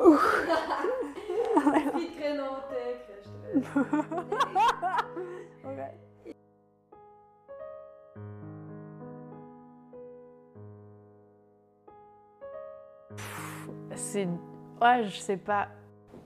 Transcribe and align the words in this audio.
C'est. 13.94 14.26
Ouais, 14.80 15.04
je 15.04 15.18
sais 15.18 15.36
pas. 15.36 15.68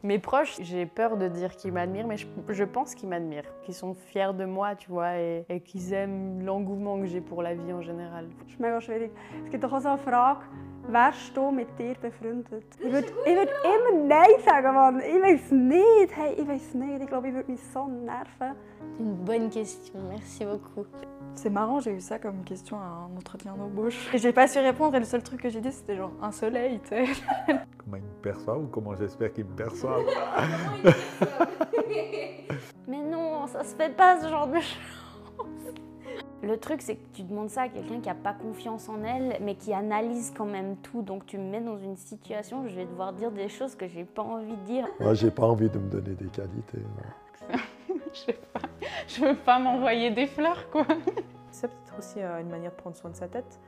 Mes 0.04 0.18
proches, 0.18 0.58
j'ai 0.60 0.84
peur 0.84 1.16
de 1.16 1.28
dire 1.28 1.56
qu'ils 1.56 1.72
m'admirent, 1.72 2.06
mais 2.06 2.18
je, 2.18 2.26
je 2.50 2.64
pense 2.64 2.94
qu'ils 2.94 3.08
m'admirent, 3.08 3.50
qu'ils 3.62 3.72
sont 3.72 3.94
fiers 3.94 4.34
de 4.34 4.44
moi, 4.44 4.74
tu 4.74 4.90
vois, 4.90 5.16
et, 5.16 5.46
et 5.48 5.60
qu'ils 5.60 5.94
aiment 5.94 6.44
l'engouement 6.44 7.00
que 7.00 7.06
j'ai 7.06 7.22
pour 7.22 7.42
la 7.42 7.54
vie 7.54 7.72
en 7.72 7.80
général. 7.80 8.28
Ist 8.46 8.60
mega 8.60 8.80
schwierig. 8.80 9.12
Es 9.46 9.50
gibt 9.50 9.64
doch 9.64 9.72
auch 9.72 9.80
so 9.80 9.88
eine 9.88 9.96
Frage, 9.96 10.40
wärst 10.88 11.34
du 11.34 11.50
mit 11.50 11.68
dir 11.78 11.94
befreundet? 11.94 12.66
Ich 12.80 12.92
würde 12.92 13.08
ich 13.24 13.34
würd 13.34 13.48
immer 13.64 14.04
Nein 14.06 14.40
sagen, 14.44 14.74
Mann. 14.74 15.00
Ich 15.00 15.22
weiß 15.22 15.52
nicht. 15.52 16.14
Hey, 16.14 16.34
ich 16.36 16.46
weiß 16.46 16.74
nicht. 16.74 17.00
Ich 17.00 17.06
glaube, 17.06 17.28
ich 17.28 17.34
würde 17.34 17.50
mich 17.50 17.62
so 17.72 17.86
nerven. 17.86 18.56
Une 18.98 19.24
bonne 19.24 19.48
question, 19.48 20.00
merci 20.10 20.44
beaucoup. 20.44 20.86
C'est 21.34 21.48
marrant, 21.48 21.80
j'ai 21.80 21.92
eu 21.92 22.00
ça 22.02 22.18
comme 22.18 22.44
question 22.44 22.76
à 22.76 23.08
un 23.08 23.16
entretien 23.16 23.56
d'embauche. 23.56 24.12
Et 24.12 24.18
j'ai 24.18 24.34
pas 24.34 24.48
su 24.48 24.58
répondre 24.58 24.96
et 24.96 24.98
le 24.98 25.06
seul 25.06 25.22
truc 25.22 25.40
que 25.40 25.48
j'ai 25.48 25.62
dit 25.62 25.72
c'était 25.72 25.96
genre 25.96 26.12
un 26.20 26.30
soleil, 26.30 26.78
tu 26.80 26.90
sais. 26.90 27.06
Comment 28.24 28.36
il 28.36 28.38
me 28.38 28.38
perçoit 28.38 28.58
ou 28.58 28.66
comment 28.66 28.94
j'espère 28.94 29.32
qu'il 29.32 29.44
me 29.44 29.54
perçoit 29.54 29.98
Mais 32.88 33.02
non, 33.02 33.46
ça 33.46 33.64
se 33.64 33.74
fait 33.74 33.94
pas 33.94 34.20
ce 34.20 34.28
genre 34.28 34.46
de 34.46 34.60
choses. 34.60 35.74
Le 36.42 36.58
truc, 36.58 36.82
c'est 36.82 36.96
que 36.96 37.06
tu 37.14 37.22
demandes 37.22 37.48
ça 37.48 37.62
à 37.62 37.68
quelqu'un 37.68 38.00
qui 38.00 38.08
n'a 38.08 38.14
pas 38.14 38.34
confiance 38.34 38.88
en 38.88 39.02
elle, 39.02 39.38
mais 39.40 39.54
qui 39.54 39.72
analyse 39.72 40.32
quand 40.36 40.44
même 40.44 40.76
tout. 40.78 41.02
Donc 41.02 41.24
tu 41.26 41.38
me 41.38 41.50
mets 41.50 41.60
dans 41.60 41.78
une 41.78 41.96
situation 41.96 42.62
où 42.62 42.68
je 42.68 42.74
vais 42.74 42.84
devoir 42.84 43.12
dire 43.14 43.30
des 43.30 43.48
choses 43.48 43.74
que 43.74 43.88
j'ai 43.88 44.04
pas 44.04 44.22
envie 44.22 44.56
de 44.56 44.64
dire. 44.64 44.86
Moi, 45.00 45.14
j'ai 45.14 45.30
pas 45.30 45.46
envie 45.46 45.70
de 45.70 45.78
me 45.78 45.90
donner 45.90 46.14
des 46.14 46.28
qualités. 46.28 46.82
je 48.12 48.18
sais 48.18 48.38
pas. 48.52 48.60
Je 49.08 49.24
veux 49.24 49.36
pas 49.36 49.58
m'envoyer 49.58 50.10
des 50.10 50.26
fleurs, 50.26 50.70
quoi. 50.70 50.86
C'est 51.50 51.68
peut-être 51.68 51.98
aussi 51.98 52.20
euh, 52.20 52.40
une 52.40 52.48
manière 52.48 52.72
de 52.72 52.76
prendre 52.76 52.96
soin 52.96 53.10
de 53.10 53.16
sa 53.16 53.28
tête, 53.28 53.58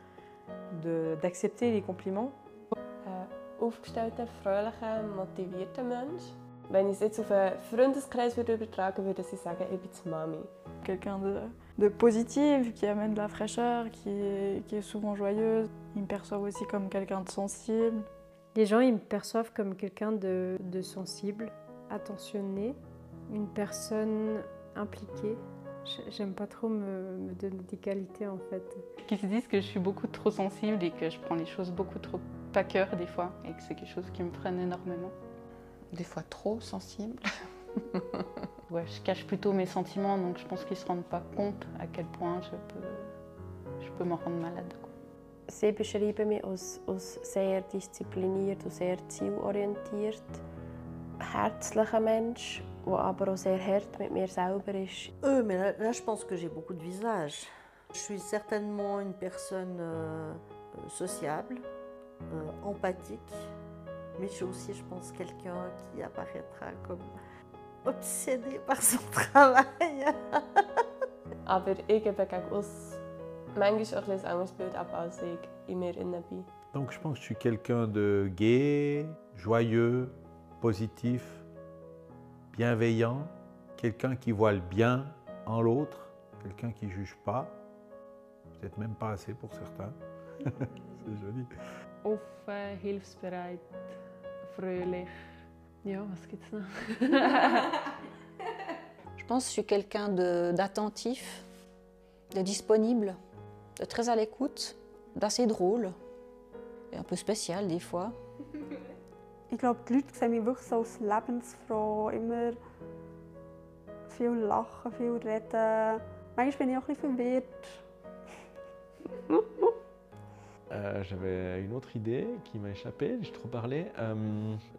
d'accepter 1.23 1.73
les 1.73 1.83
compliments. 1.83 2.33
Aufgestellter, 3.61 4.27
fröhlicher, 4.43 5.03
motivierter 5.17 5.83
Mensch. 5.83 6.23
Wenn 6.69 6.89
ich 6.89 6.95
es 6.95 7.01
jetzt 7.01 7.21
auf 7.21 7.31
einen 7.31 7.59
Freundeskreis 7.71 8.37
würde 8.37 8.55
übertragen 8.55 9.05
würde, 9.05 9.23
ich 9.23 9.39
sagen, 9.41 9.65
ich 9.73 9.81
bin 9.81 9.91
die 10.05 10.09
Mami. 10.09 10.39
Quelqu'un 10.85 11.19
de, 11.21 11.41
de 11.79 11.89
positif, 11.89 12.75
qui 12.75 12.87
amène 12.87 13.15
de 13.15 13.19
la 13.19 13.29
fraîcheur, 13.29 13.91
qui 13.91 14.11
est, 14.11 14.67
qui 14.67 14.77
est 14.77 14.83
souvent 14.83 15.15
joyeuse. 15.15 15.69
Ils 15.95 16.03
me 16.03 16.07
perçoivent 16.07 16.43
aussi 16.43 16.65
comme 16.67 16.89
quelqu'un 16.89 17.21
de 17.21 17.31
sensible. 17.31 18.03
Les 18.57 18.67
gens, 18.67 18.81
ils 18.81 18.95
me 18.95 18.99
perçoivent 18.99 19.53
comme 19.53 19.77
quelqu'un 19.77 20.13
de, 20.13 20.59
de 20.61 20.83
sensible, 20.83 21.53
attentionné, 21.89 22.75
une 23.33 23.47
personne 23.47 24.43
impliquée. 24.75 25.37
J'aime 26.09 26.33
pas 26.33 26.49
trop 26.49 26.69
me, 26.69 27.17
me 27.17 27.35
donner 27.35 27.63
des 27.69 27.77
qualités 27.77 28.27
en 28.27 28.39
fait. 28.51 28.77
Qui 29.07 29.17
se 29.17 29.27
disent 29.27 29.47
que 29.47 29.61
je 29.61 29.67
suis 29.67 29.79
beaucoup 29.79 30.09
trop 30.09 30.33
sensible 30.33 30.83
et 30.83 30.91
que 30.91 31.09
je 31.09 31.19
prends 31.21 31.37
les 31.37 31.47
choses 31.47 31.71
beaucoup 31.71 32.01
trop 32.01 32.19
à 32.57 32.65
cœur 32.65 32.89
des 32.97 33.07
fois, 33.07 33.33
et 33.45 33.53
que 33.53 33.63
c'est 33.63 33.75
quelque 33.75 33.93
chose 33.93 34.11
qui 34.13 34.23
me 34.23 34.33
freine 34.33 34.59
énormément. 34.61 35.11
Des 35.93 36.05
fois 36.05 36.23
trop 36.23 36.61
sensible. 36.61 37.23
Ouais, 38.69 38.85
je 38.89 39.01
cache 39.03 39.25
plutôt 39.25 39.53
mes 39.53 39.67
sentiments, 39.67 40.19
donc 40.19 40.39
je 40.39 40.45
pense 40.45 40.65
qu'ils 40.65 40.77
se 40.77 40.85
rendent 40.87 41.05
pas 41.05 41.23
compte 41.37 41.69
à 41.79 41.87
quel 41.87 42.05
point 42.07 42.41
je 42.43 42.51
peux, 42.51 42.87
je 43.81 43.91
peux 43.93 44.03
m'en 44.03 44.17
rendre 44.17 44.39
malade. 44.39 44.75
quoi. 44.83 44.91
Sie 45.49 45.71
beschreiben 45.71 46.29
mich 46.29 46.45
als, 46.45 46.81
als 46.89 47.21
sehr 47.23 47.61
diszipliniert 47.61 48.65
und 48.65 48.73
sehr 48.73 48.97
zielorientiert. 49.09 50.21
Herzlicher 51.21 52.01
Mensch, 52.01 52.61
der 52.85 52.99
aber 52.99 53.33
auch 53.33 53.37
sehr 53.37 53.59
hart 53.65 53.99
mit 54.01 54.11
mir 54.11 54.27
selber 54.27 54.75
ist. 54.75 55.13
Euh, 55.25 55.45
mais 55.45 55.57
là, 55.57 55.73
là, 55.79 55.93
je 55.93 56.03
pense 56.03 56.25
que 56.25 56.35
j'ai 56.35 56.49
beaucoup 56.49 56.75
de 56.75 56.83
visages. 56.83 57.47
Je 57.93 57.99
suis 57.99 58.19
certainement 58.19 58.99
une 58.99 59.15
personne 59.15 59.77
euh, 59.79 60.33
euh, 60.33 60.89
sociable, 60.89 61.59
euh, 62.33 62.51
empathique, 62.65 63.35
mais 64.19 64.29
je 64.29 64.33
suis 64.33 64.45
aussi, 64.45 64.75
je 64.75 64.85
pense, 64.85 65.13
quelqu'un 65.13 65.71
qui 65.93 66.03
apparaîtra 66.03 66.67
comme 66.87 67.03
obsédé 67.85 68.59
par 68.67 68.81
son 68.83 68.99
travail. 69.11 69.67
Aber 71.47 71.77
ich 71.89 72.03
gegen 72.03 72.17
manchmal 73.57 73.99
auch 74.01 74.09
ein 74.09 74.19
bisschen 74.19 74.27
ein 74.27 74.33
anderes 74.33 74.53
Bild 74.53 74.75
ab, 74.75 74.93
als 74.95 75.23
ich 75.23 75.39
in 75.69 75.79
mir 75.79 75.97
innen 75.97 76.23
bin. 76.29 76.45
Donc, 76.73 76.93
je 76.93 76.99
pense 76.99 77.15
que 77.15 77.21
je 77.21 77.27
suis 77.27 77.37
quelqu'un 77.37 77.87
de 77.87 78.31
gai, 78.35 79.07
joyeux, 79.35 80.11
positif, 80.61 81.23
bienveillant, 82.53 83.27
quelqu'un 83.77 84.17
qui 84.17 84.33
voit 84.33 84.53
le 84.53 84.61
bien 84.61 85.07
en 85.47 85.63
l'autre, 85.63 86.09
quelqu'un 86.43 86.73
qui 86.73 86.87
ne 86.87 86.91
juge 86.91 87.17
pas, 87.25 87.49
peut-être 88.61 88.77
même 88.79 88.95
pas 88.95 89.11
assez 89.11 89.33
pour 89.33 89.53
certains. 89.55 89.93
C'est 90.45 91.17
joli. 91.21 91.47
Offen, 92.07 92.79
hilfsbereit, 92.83 93.61
fröhlich. 94.55 95.09
Ja, 95.85 96.05
was 96.11 96.29
gibt's 96.29 96.53
noch? 96.53 96.61
Je 99.17 99.25
pense 99.25 99.45
que 99.45 99.49
je 99.49 99.53
suis 99.55 99.65
quelqu'un 99.65 100.09
de- 100.09 100.53
d'attentif, 100.57 101.43
de, 102.35 102.43
disponible, 102.43 103.17
de 103.81 103.85
très 103.85 104.09
à 104.09 104.15
l'écoute, 104.15 104.77
d'assez 105.17 105.47
drôle 105.47 105.91
et 106.93 106.97
un 106.97 107.03
peu 107.03 107.17
spécial 107.17 107.67
des 107.67 107.81
fois. 107.81 108.13
Ich 109.53 109.59
glaube, 109.59 109.79
die 109.89 109.95
Leute 109.95 110.13
sehen 110.13 110.33
mich 110.33 110.45
wirklich 110.45 110.67
so 110.67 110.79
als 110.81 110.99
lebensfroh, 111.01 112.11
immer 112.11 112.51
viel 114.09 114.35
lachen, 114.41 114.93
viel 114.93 115.17
reden. 115.25 116.01
Manchmal 116.37 116.67
bin 116.67 116.71
ich 116.71 116.77
auch 116.79 116.89
ein 116.89 116.95
bisschen 116.95 117.17
verwirrt. 117.17 117.45
Euh, 120.73 121.03
J'avais 121.05 121.63
une 121.63 121.73
autre 121.75 121.95
idée 121.95 122.27
qui 122.45 122.59
m'a 122.59 122.71
échappé, 122.71 123.19
j'ai 123.23 123.31
trop 123.33 123.49
parlé. 123.49 123.87
Euh, 123.99 124.15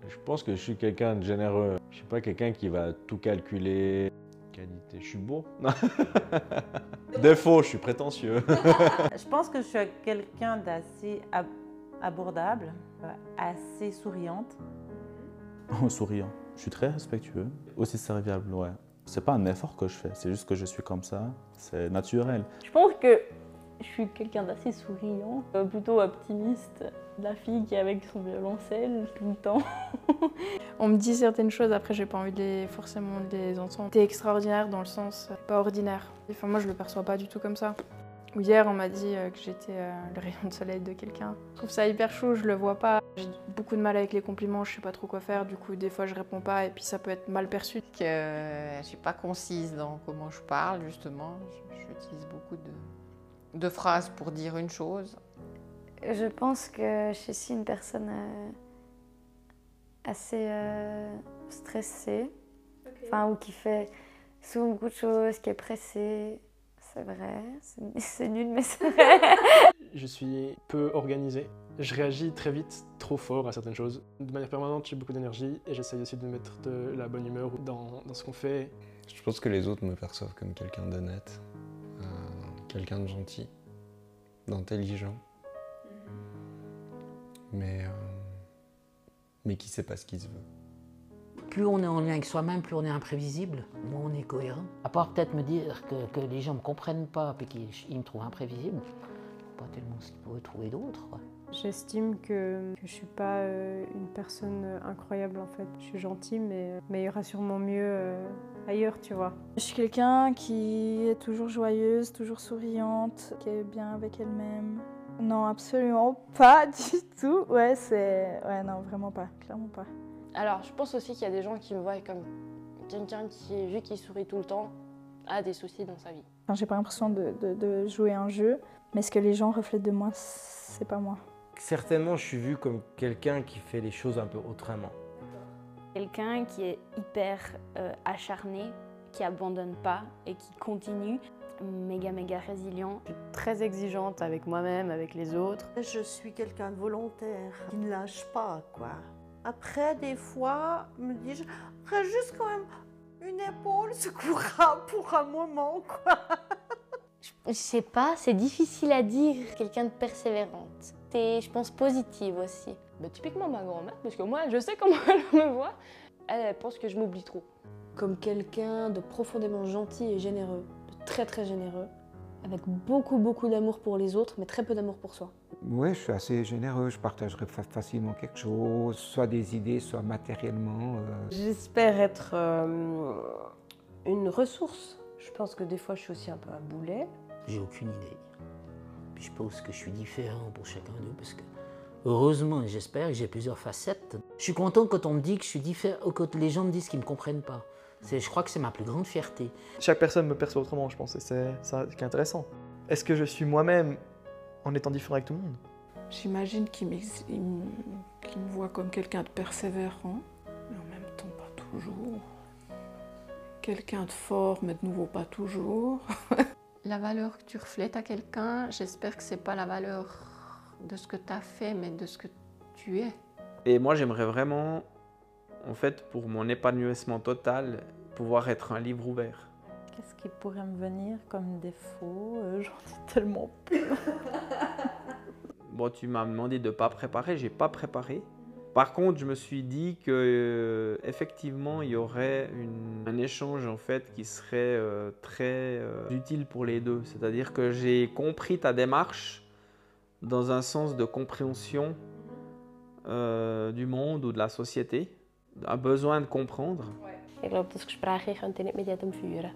je 0.10 0.18
pense 0.26 0.44
que 0.44 0.52
je 0.52 0.58
suis 0.62 0.76
quelqu'un 0.76 1.16
de 1.16 1.24
généreux. 1.24 1.78
Je 1.92 1.98
suis 1.98 2.06
pas 2.06 2.20
quelqu'un 2.22 2.52
qui 2.52 2.68
va 2.68 2.92
tout 2.94 3.18
calculer. 3.18 4.12
Qualité, 4.52 5.00
je 5.00 5.06
suis 5.08 5.18
beau. 5.18 5.46
Défaut, 7.22 7.62
je 7.64 7.68
suis 7.70 7.78
prétentieux. 7.78 8.44
Je 9.18 9.28
pense 9.30 9.50
que 9.50 9.60
je 9.62 9.68
suis 9.68 9.80
quelqu'un 10.04 10.58
d'assez 10.58 11.22
ab- 11.32 11.46
abordable, 12.02 12.74
euh, 13.04 13.08
assez 13.38 13.92
souriante. 13.92 14.58
En 15.82 15.90
souriant. 15.90 16.30
Je 16.56 16.62
suis 16.64 16.72
très 16.72 16.88
respectueux, 16.88 17.48
aussi 17.76 17.98
serviable, 17.98 18.52
ouais. 18.54 18.70
C'est 19.06 19.24
pas 19.24 19.34
un 19.34 19.46
effort 19.46 19.76
que 19.78 19.88
je 19.88 19.94
fais, 19.96 20.10
c'est 20.14 20.30
juste 20.30 20.50
que 20.50 20.56
je 20.56 20.66
suis 20.66 20.84
comme 20.84 21.04
ça, 21.04 21.32
c'est 21.54 21.90
naturel. 21.90 22.44
Je 22.66 22.72
pense 22.72 22.92
que 23.00 23.22
je 23.82 23.86
suis 23.86 24.08
quelqu'un 24.10 24.44
d'assez 24.44 24.72
souriant, 24.72 25.44
euh, 25.56 25.64
plutôt 25.66 26.02
optimiste. 26.02 26.84
La 27.20 27.34
fille 27.34 27.66
qui 27.66 27.74
est 27.74 27.80
avec 27.80 28.04
son 28.06 28.22
violoncelle 28.22 29.08
tout 29.16 29.30
le 29.30 29.36
temps. 29.36 29.62
On 30.80 30.88
me 30.88 30.98
dit 30.98 31.16
certaines 31.16 31.50
choses, 31.50 31.72
après 31.72 31.94
j'ai 31.96 32.06
pas 32.06 32.20
envie 32.20 32.32
de 32.32 32.38
les, 32.38 32.68
forcément 32.68 33.20
de 33.32 33.36
les 33.38 33.60
entendre. 33.60 33.90
T'es 33.90 34.04
extraordinaire 34.04 34.68
dans 34.70 34.80
le 34.80 34.86
sens 34.86 35.30
euh, 35.32 35.36
pas 35.48 35.60
ordinaire. 35.60 36.12
Enfin 36.30 36.48
moi 36.48 36.60
je 36.60 36.68
le 36.68 36.74
perçois 36.76 37.04
pas 37.04 37.18
du 37.18 37.28
tout 37.28 37.40
comme 37.40 37.56
ça. 37.56 37.76
Ou 38.36 38.42
Hier 38.42 38.68
on 38.68 38.74
m'a 38.74 38.88
dit 38.90 39.16
euh, 39.16 39.32
que 39.32 39.40
j'étais 39.40 39.74
le 40.14 40.22
rayon 40.22 40.38
de 40.44 40.54
soleil 40.54 40.80
de 40.80 40.94
quelqu'un. 40.94 41.34
Je 41.54 41.58
trouve 41.58 41.70
ça 41.72 41.88
hyper 41.88 42.12
chaud, 42.12 42.36
je 42.36 42.44
le 42.44 42.54
vois 42.54 42.76
pas. 42.78 43.00
J'ai 43.16 43.26
beaucoup 43.56 43.76
de 43.76 43.82
mal 43.82 43.98
avec 43.98 44.14
les 44.14 44.22
compliments, 44.22 44.64
je 44.64 44.76
sais 44.76 44.82
pas 44.82 44.92
trop 44.92 45.08
quoi 45.08 45.20
faire, 45.20 45.46
du 45.48 45.56
coup 45.56 45.76
des 45.76 45.90
fois 45.90 46.06
je 46.06 46.14
réponds 46.14 46.42
pas 46.42 46.66
et 46.66 46.70
puis 46.70 46.84
ça 46.84 47.00
peut 47.00 47.10
être 47.10 47.28
mal 47.30 47.48
perçu. 47.50 47.82
Que 47.98 48.04
je 48.80 48.84
suis 48.84 48.98
pas 48.98 49.14
concise 49.14 49.74
dans 49.76 50.00
comment 50.06 50.30
je 50.30 50.42
parle, 50.42 50.82
justement. 50.86 51.38
Je- 51.52 51.78
J'utilise 52.00 52.28
beaucoup 52.28 52.58
de, 52.58 52.70
de 53.54 53.70
phrases 53.70 54.10
pour 54.10 54.32
dire 54.32 54.58
une 54.58 54.70
chose. 54.70 55.16
Je 56.04 56.26
pense 56.26 56.70
que 56.70 57.10
je 57.14 57.18
suis 57.18 57.32
aussi 57.32 57.54
une 57.54 57.66
personne 57.66 58.10
euh, 58.10 58.50
assez 60.06 60.38
euh, 60.50 61.16
stressée, 61.50 62.32
enfin, 63.06 63.30
ou 63.30 63.36
qui 63.36 63.52
fait 63.52 63.90
souvent 64.42 64.70
beaucoup 64.70 64.86
de 64.90 64.94
choses, 64.94 65.40
qui 65.40 65.50
est 65.50 65.54
pressée. 65.56 66.40
C'est 66.94 67.04
vrai, 67.04 67.44
c'est- 67.62 67.82
c'est 68.00 68.30
nul, 68.30 68.48
mais 68.50 68.62
c'est 68.62 68.90
vrai. 68.90 69.20
Je 69.94 70.06
suis 70.06 70.56
peu 70.68 70.92
organisé. 70.94 71.50
Je 71.80 71.94
réagis 71.96 72.32
très 72.32 72.52
vite, 72.52 72.86
trop 73.00 73.18
fort 73.18 73.48
à 73.48 73.52
certaines 73.52 73.74
choses. 73.76 74.04
De 74.20 74.32
manière 74.32 74.50
permanente, 74.50 74.86
j'ai 74.88 74.96
beaucoup 74.96 75.14
d'énergie 75.14 75.60
et 75.66 75.74
j'essaye 75.74 76.02
aussi 76.02 76.18
de 76.18 76.26
mettre 76.28 76.60
de 76.62 76.94
la 76.96 77.08
bonne 77.08 77.26
humeur 77.26 77.52
dans, 77.60 78.02
dans 78.06 78.14
ce 78.14 78.24
qu'on 78.24 78.34
fait. 78.34 78.70
Je 79.14 79.22
pense 79.24 79.40
que 79.40 79.50
les 79.50 79.68
autres 79.68 79.86
me 79.86 79.96
perçoivent 79.96 80.34
comme 80.36 80.54
quelqu'un 80.54 80.86
d'honnête, 80.88 81.40
euh, 82.02 82.04
quelqu'un 82.68 83.00
de 83.00 83.08
gentil, 83.08 83.48
d'intelligent, 84.48 85.16
mais, 87.54 87.86
euh, 87.86 87.90
mais 89.46 89.56
qui 89.56 89.70
sait 89.70 89.84
pas 89.84 89.96
ce 89.96 90.06
qu'il 90.06 90.20
se 90.20 90.28
veut. 90.28 90.44
Plus 91.50 91.66
on 91.66 91.80
est 91.82 91.88
en 91.88 92.02
lien 92.02 92.12
avec 92.12 92.26
soi-même, 92.26 92.62
plus 92.62 92.76
on 92.76 92.84
est 92.84 92.90
imprévisible, 92.90 93.66
moins 93.90 94.12
on 94.12 94.14
est 94.14 94.24
cohérent. 94.24 94.66
À 94.84 94.90
part 94.90 95.14
peut-être 95.14 95.34
me 95.34 95.44
dire 95.44 95.84
que, 95.88 96.06
que 96.14 96.20
les 96.20 96.42
gens 96.42 96.54
ne 96.54 96.58
me 96.60 96.64
comprennent 96.64 97.08
pas 97.08 97.36
et 97.40 97.46
qu'ils 97.46 97.70
ils 97.90 97.98
me 97.98 98.04
trouvent 98.04 98.22
imprévisible, 98.22 98.82
pas 99.58 99.66
tellement 99.74 99.96
ce 100.00 100.12
qu'ils 100.12 100.22
pourraient 100.22 100.42
trouver 100.42 100.70
d'autres. 100.70 101.06
J'estime 101.52 102.20
que, 102.20 102.74
que 102.76 102.86
je 102.86 102.92
suis 102.92 103.06
pas 103.06 103.38
euh, 103.38 103.86
une 103.96 104.08
personne 104.08 104.80
incroyable 104.86 105.40
en 105.40 105.48
fait. 105.48 105.68
Je 105.80 105.86
suis 105.86 106.00
gentille, 106.00 106.40
mais, 106.40 106.80
mais 106.90 107.04
il 107.04 107.06
y 107.06 107.10
aura 107.10 107.24
sûrement 107.24 107.58
mieux 107.58 107.82
euh, 107.82 108.30
ailleurs, 108.68 109.00
tu 109.02 109.14
vois. 109.14 109.34
Je 109.56 109.62
suis 109.62 109.76
quelqu'un 109.76 110.34
qui 110.34 111.08
est 111.10 111.16
toujours 111.20 111.50
joyeuse, 111.50 112.12
toujours 112.12 112.40
souriante, 112.40 113.34
qui 113.40 113.50
est 113.50 113.64
bien 113.64 113.94
avec 113.94 114.20
elle-même. 114.20 114.80
Non, 115.20 115.46
absolument 115.46 116.20
pas 116.36 116.66
du 116.68 117.00
tout. 117.20 117.46
Ouais, 117.50 117.76
c'est. 117.76 118.40
Ouais, 118.46 118.64
non, 118.64 118.82
vraiment 118.82 119.12
pas, 119.12 119.28
clairement 119.40 119.68
pas. 119.70 119.86
Alors, 120.36 120.62
je 120.64 120.72
pense 120.74 120.94
aussi 120.94 121.14
qu'il 121.14 121.24
y 121.24 121.26
a 121.26 121.32
des 121.32 121.42
gens 121.42 121.58
qui 121.58 121.74
me 121.74 121.80
voient 121.80 122.00
comme 122.06 122.24
quelqu'un 122.90 123.28
qui, 123.28 123.66
vu 123.68 123.82
qu'il 123.82 123.98
sourit 123.98 124.26
tout 124.26 124.38
le 124.38 124.44
temps, 124.46 124.70
a 125.28 125.42
des 125.42 125.54
soucis 125.54 125.84
dans 125.86 125.98
sa 125.98 126.12
vie. 126.12 126.24
Enfin, 126.44 126.54
J'ai 126.54 126.66
pas 126.66 126.76
l'impression 126.76 127.10
de, 127.10 127.34
de- 127.42 127.54
de 127.56 127.88
jouer 127.88 128.14
un 128.14 128.30
jeu, 128.30 128.60
mais 128.94 129.02
ce 129.02 129.10
que 129.12 129.20
les 129.20 129.34
gens 129.34 129.52
reflètent 129.52 129.82
de 129.82 129.92
moi, 129.92 130.10
c'est 130.14 130.88
pas 130.88 130.98
moi. 131.00 131.18
Certainement, 131.58 132.16
je 132.16 132.24
suis 132.26 132.38
vu 132.38 132.56
comme 132.56 132.82
quelqu'un 132.96 133.42
qui 133.42 133.58
fait 133.60 133.82
les 133.82 133.90
choses 133.92 134.20
un 134.20 134.28
peu 134.28 134.38
autrement. 134.38 134.92
Quelqu'un 135.98 136.46
qui 136.46 136.62
est 136.62 136.78
hyper 136.96 137.40
euh, 137.80 137.92
acharné, 138.06 138.62
qui 139.12 139.24
abandonne 139.24 139.74
pas 139.78 140.04
et 140.28 140.36
qui 140.36 140.54
continue, 140.60 141.20
méga 141.60 142.12
méga 142.12 142.38
résilient. 142.38 143.02
Très 143.34 143.64
exigeante 143.64 144.22
avec 144.22 144.46
moi-même, 144.46 144.92
avec 144.92 145.16
les 145.16 145.36
autres. 145.36 145.66
Je 145.76 146.02
suis 146.02 146.34
quelqu'un 146.34 146.70
de 146.70 146.76
volontaire, 146.76 147.52
qui 147.72 147.78
ne 147.78 147.90
lâche 147.90 148.24
pas, 148.32 148.62
quoi. 148.74 148.92
Après, 149.44 149.96
des 149.96 150.16
fois, 150.16 150.86
me 151.00 151.16
dis-je, 151.16 151.46
après, 151.82 152.04
juste 152.04 152.36
quand 152.38 152.46
même 152.46 152.68
une 153.28 153.40
épaule 153.40 153.92
secourra 153.96 154.86
pour 154.86 155.12
un 155.16 155.24
moment, 155.24 155.82
quoi. 155.82 156.20
Je 157.48 157.54
sais 157.54 157.82
pas, 157.82 158.14
c'est 158.18 158.36
difficile 158.36 158.92
à 158.92 159.02
dire. 159.02 159.56
Quelqu'un 159.56 159.86
de 159.86 159.90
persévérante. 159.90 160.94
T'es, 161.10 161.42
je 161.42 161.50
pense, 161.50 161.72
positive 161.72 162.38
aussi. 162.38 162.76
Bah, 163.00 163.10
typiquement 163.12 163.48
ma 163.50 163.64
grand-mère, 163.64 163.96
parce 164.04 164.16
que 164.16 164.24
moi, 164.24 164.50
je 164.50 164.60
sais 164.60 164.76
comment 164.80 164.96
elle 165.34 165.40
me 165.40 165.54
voit. 165.54 165.74
Elle, 166.28 166.42
elle 166.48 166.56
pense 166.58 166.78
que 166.80 166.88
je 166.88 166.98
m'oublie 167.00 167.24
trop. 167.24 167.44
Comme 167.96 168.18
quelqu'un 168.18 168.90
de 168.90 169.00
profondément 169.00 169.66
gentil 169.66 170.06
et 170.06 170.20
généreux, 170.20 170.64
de 171.00 171.06
très 171.06 171.26
très 171.26 171.46
généreux, 171.46 171.88
avec 172.44 172.62
beaucoup 172.68 173.18
beaucoup 173.18 173.50
d'amour 173.50 173.80
pour 173.80 173.98
les 173.98 174.16
autres, 174.16 174.36
mais 174.38 174.46
très 174.46 174.64
peu 174.64 174.76
d'amour 174.76 174.96
pour 174.98 175.14
soi. 175.14 175.32
Oui, 175.64 175.90
je 175.94 176.00
suis 176.00 176.12
assez 176.14 176.44
généreux, 176.44 176.90
je 176.90 177.00
partagerai 177.00 177.46
fa- 177.46 177.64
facilement 177.64 178.14
quelque 178.14 178.38
chose, 178.38 178.96
soit 178.98 179.26
des 179.28 179.56
idées, 179.56 179.80
soit 179.80 180.02
matériellement. 180.02 180.98
euh. 180.98 181.28
J'espère 181.32 182.00
être 182.00 182.32
euh, 182.34 183.14
une 184.06 184.30
ressource. 184.30 185.00
Je 185.18 185.32
pense 185.32 185.56
que 185.56 185.64
des 185.64 185.78
fois, 185.78 185.96
je 185.96 186.02
suis 186.02 186.12
aussi 186.12 186.30
un 186.32 186.38
peu 186.38 186.52
un 186.52 186.60
boulet. 186.60 187.08
J'ai 187.48 187.60
aucune 187.60 187.90
idée. 187.90 188.18
Puis 189.16 189.24
je 189.26 189.32
pense 189.32 189.62
que 189.62 189.72
je 189.72 189.78
suis 189.78 189.92
différent 189.92 190.52
pour 190.54 190.66
chacun 190.66 190.94
d'eux 191.02 191.14
parce 191.18 191.34
que 191.34 191.42
heureusement, 192.06 192.62
et 192.62 192.68
j'espère 192.68 193.08
que 193.08 193.14
j'ai 193.14 193.28
plusieurs 193.28 193.58
facettes. 193.58 194.18
Je 194.38 194.44
suis 194.44 194.54
content 194.54 194.86
quand 194.88 195.06
on 195.06 195.14
me 195.14 195.22
dit 195.22 195.38
que 195.38 195.44
je 195.44 195.50
suis 195.50 195.60
différent, 195.60 196.12
quand 196.12 196.36
les 196.36 196.50
gens 196.50 196.64
me 196.64 196.72
disent 196.72 196.90
qu'ils 196.90 197.00
ne 197.00 197.04
me 197.04 197.08
comprennent 197.08 197.42
pas. 197.42 197.66
C'est- 198.02 198.20
Je 198.20 198.30
crois 198.30 198.44
que 198.44 198.50
c'est 198.50 198.60
ma 198.60 198.72
plus 198.72 198.84
grande 198.84 199.06
fierté. 199.06 199.52
Chaque 199.80 200.00
personne 200.00 200.28
me 200.28 200.36
perçoit 200.36 200.62
autrement, 200.62 200.88
je 200.90 200.98
pense, 200.98 201.16
et 201.16 201.20
c'est 201.20 201.52
ça 201.64 201.86
qui 201.86 201.96
est 201.96 202.04
intéressant. 202.04 202.46
Est-ce 202.90 203.04
que 203.04 203.16
je 203.16 203.24
suis 203.26 203.46
moi-même 203.46 203.98
en 204.66 204.74
étant 204.76 204.92
différent 204.92 205.16
avec 205.16 205.26
tout 205.26 205.34
le 205.34 205.40
monde? 205.40 205.56
J'imagine 206.10 206.70
qu'il 206.70 206.88
me 206.88 208.50
voit 208.50 208.70
comme 208.70 208.90
quelqu'un 208.90 209.24
de 209.24 209.30
persévérant, 209.30 210.20
mais 210.46 210.78
en 210.78 210.90
même 210.90 211.10
temps 211.18 211.26
pas 211.38 211.50
toujours. 211.56 212.22
Quelqu'un 213.62 214.06
de 214.06 214.12
fort, 214.12 214.60
mais 214.62 214.76
de 214.82 214.88
nouveau 214.88 215.06
pas 215.06 215.26
toujours. 215.26 216.00
La 216.86 216.98
valeur 217.00 217.38
que 217.38 217.44
tu 217.44 217.58
reflètes 217.58 217.98
à 217.98 218.02
quelqu'un, 218.04 218.70
j'espère 218.70 219.18
que 219.18 219.24
c'est 219.24 219.44
pas 219.44 219.56
la 219.56 219.66
valeur 219.66 220.06
de 220.82 220.96
ce 220.96 221.08
que 221.08 221.16
tu 221.18 221.34
as 221.34 221.42
fait, 221.42 221.74
mais 221.74 221.90
de 221.90 222.06
ce 222.06 222.18
que 222.18 222.28
tu 222.76 223.00
es. 223.00 223.12
Et 223.66 223.80
moi, 223.80 223.96
j'aimerais 223.96 224.26
vraiment, 224.26 224.84
en 225.68 225.74
fait, 225.74 226.10
pour 226.10 226.28
mon 226.30 226.48
épanouissement 226.50 227.20
total, 227.20 227.84
pouvoir 228.16 228.50
être 228.50 228.72
un 228.72 228.80
livre 228.80 229.08
ouvert. 229.08 229.48
Qu'est-ce 229.96 230.16
qui 230.16 230.30
pourrait 230.40 230.66
me 230.66 230.78
venir 230.78 231.18
comme 231.28 231.60
défaut? 231.60 232.40
Euh, 232.44 232.62
J'en 232.62 232.72
ai 232.72 233.14
tellement 233.14 233.50
peu. 233.66 233.80
Bon, 235.72 235.90
tu 235.90 236.08
m'as 236.08 236.26
demandé 236.26 236.60
de 236.60 236.70
pas 236.70 236.90
préparer, 236.90 237.38
j'ai 237.38 237.50
pas 237.50 237.70
préparé. 237.70 238.22
Par 238.74 238.94
contre, 238.94 239.18
je 239.20 239.26
me 239.26 239.34
suis 239.36 239.64
dit 239.64 239.98
que 240.04 240.12
euh, 240.12 240.98
effectivement, 241.04 241.82
il 241.82 241.90
y 241.90 241.96
aurait 241.96 242.50
une- 242.54 243.04
un 243.08 243.18
échange 243.18 243.66
en 243.68 243.78
fait 243.78 244.12
qui 244.14 244.24
serait 244.24 244.56
euh, 244.58 245.10
très 245.24 245.44
euh, 245.80 246.08
utile 246.12 246.46
pour 246.46 246.64
les 246.64 246.80
deux. 246.80 247.02
C'est-à-dire 247.06 247.54
que 247.54 247.72
j'ai 247.72 248.12
compris 248.16 248.60
ta 248.60 248.74
démarche 248.74 249.44
dans 250.22 250.52
un 250.52 250.62
sens 250.62 250.96
de 250.96 251.06
compréhension 251.06 251.96
euh, 253.08 253.72
du 253.72 253.86
monde 253.86 254.26
ou 254.26 254.32
de 254.32 254.38
la 254.38 254.50
société, 254.50 255.12
un 255.66 255.78
besoin 255.78 256.22
de 256.22 256.26
comprendre. 256.26 256.86
Ich 257.44 257.50
glaube, 257.50 257.70
das 257.72 257.86
Gespräch 257.86 258.24
hier 258.24 258.34
könnte 258.34 258.62
ich 258.62 258.66
nicht 258.66 258.76
mit 258.76 258.88
jedem 258.88 259.14
führen. 259.14 259.52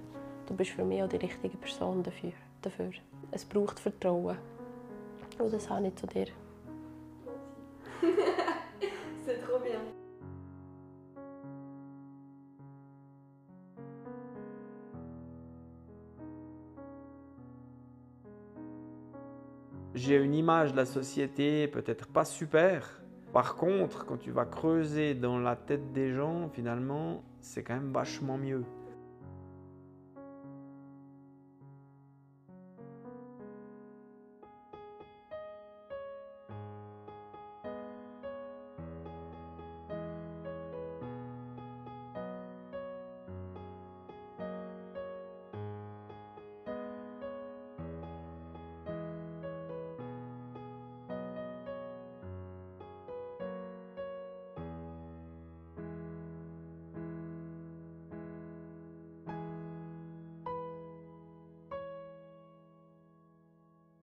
Du 0.48 0.54
bist 0.54 0.72
für 0.72 0.84
mich 0.84 1.02
auch 1.02 1.10
die 1.10 1.18
richtige 1.18 1.58
Person 1.58 2.04
dafür. 2.04 2.34
dafür. 2.62 2.92
Es 3.32 3.46
braucht 3.46 3.80
Vertrauen. 3.80 4.38
Und 5.40 5.54
das 5.54 5.70
habe 5.70 5.88
ich 5.88 5.96
zu 5.96 6.08
dir. 6.08 6.28
J'ai 19.94 20.16
une 20.16 20.34
image 20.34 20.72
de 20.72 20.78
la 20.78 20.86
société 20.86 21.68
peut-être 21.68 22.08
pas 22.08 22.24
super. 22.24 23.02
Par 23.34 23.56
contre, 23.56 24.06
quand 24.06 24.18
tu 24.18 24.32
vas 24.32 24.46
creuser 24.46 25.16
dans 25.16 25.38
la 25.38 25.58
tête 25.58 25.92
des 25.92 26.14
gens, 26.14 26.50
finalement, 26.54 27.24
c'est 27.42 27.62
quand 27.62 27.74
même 27.74 27.92
vachement 27.92 28.38
mieux. 28.38 28.64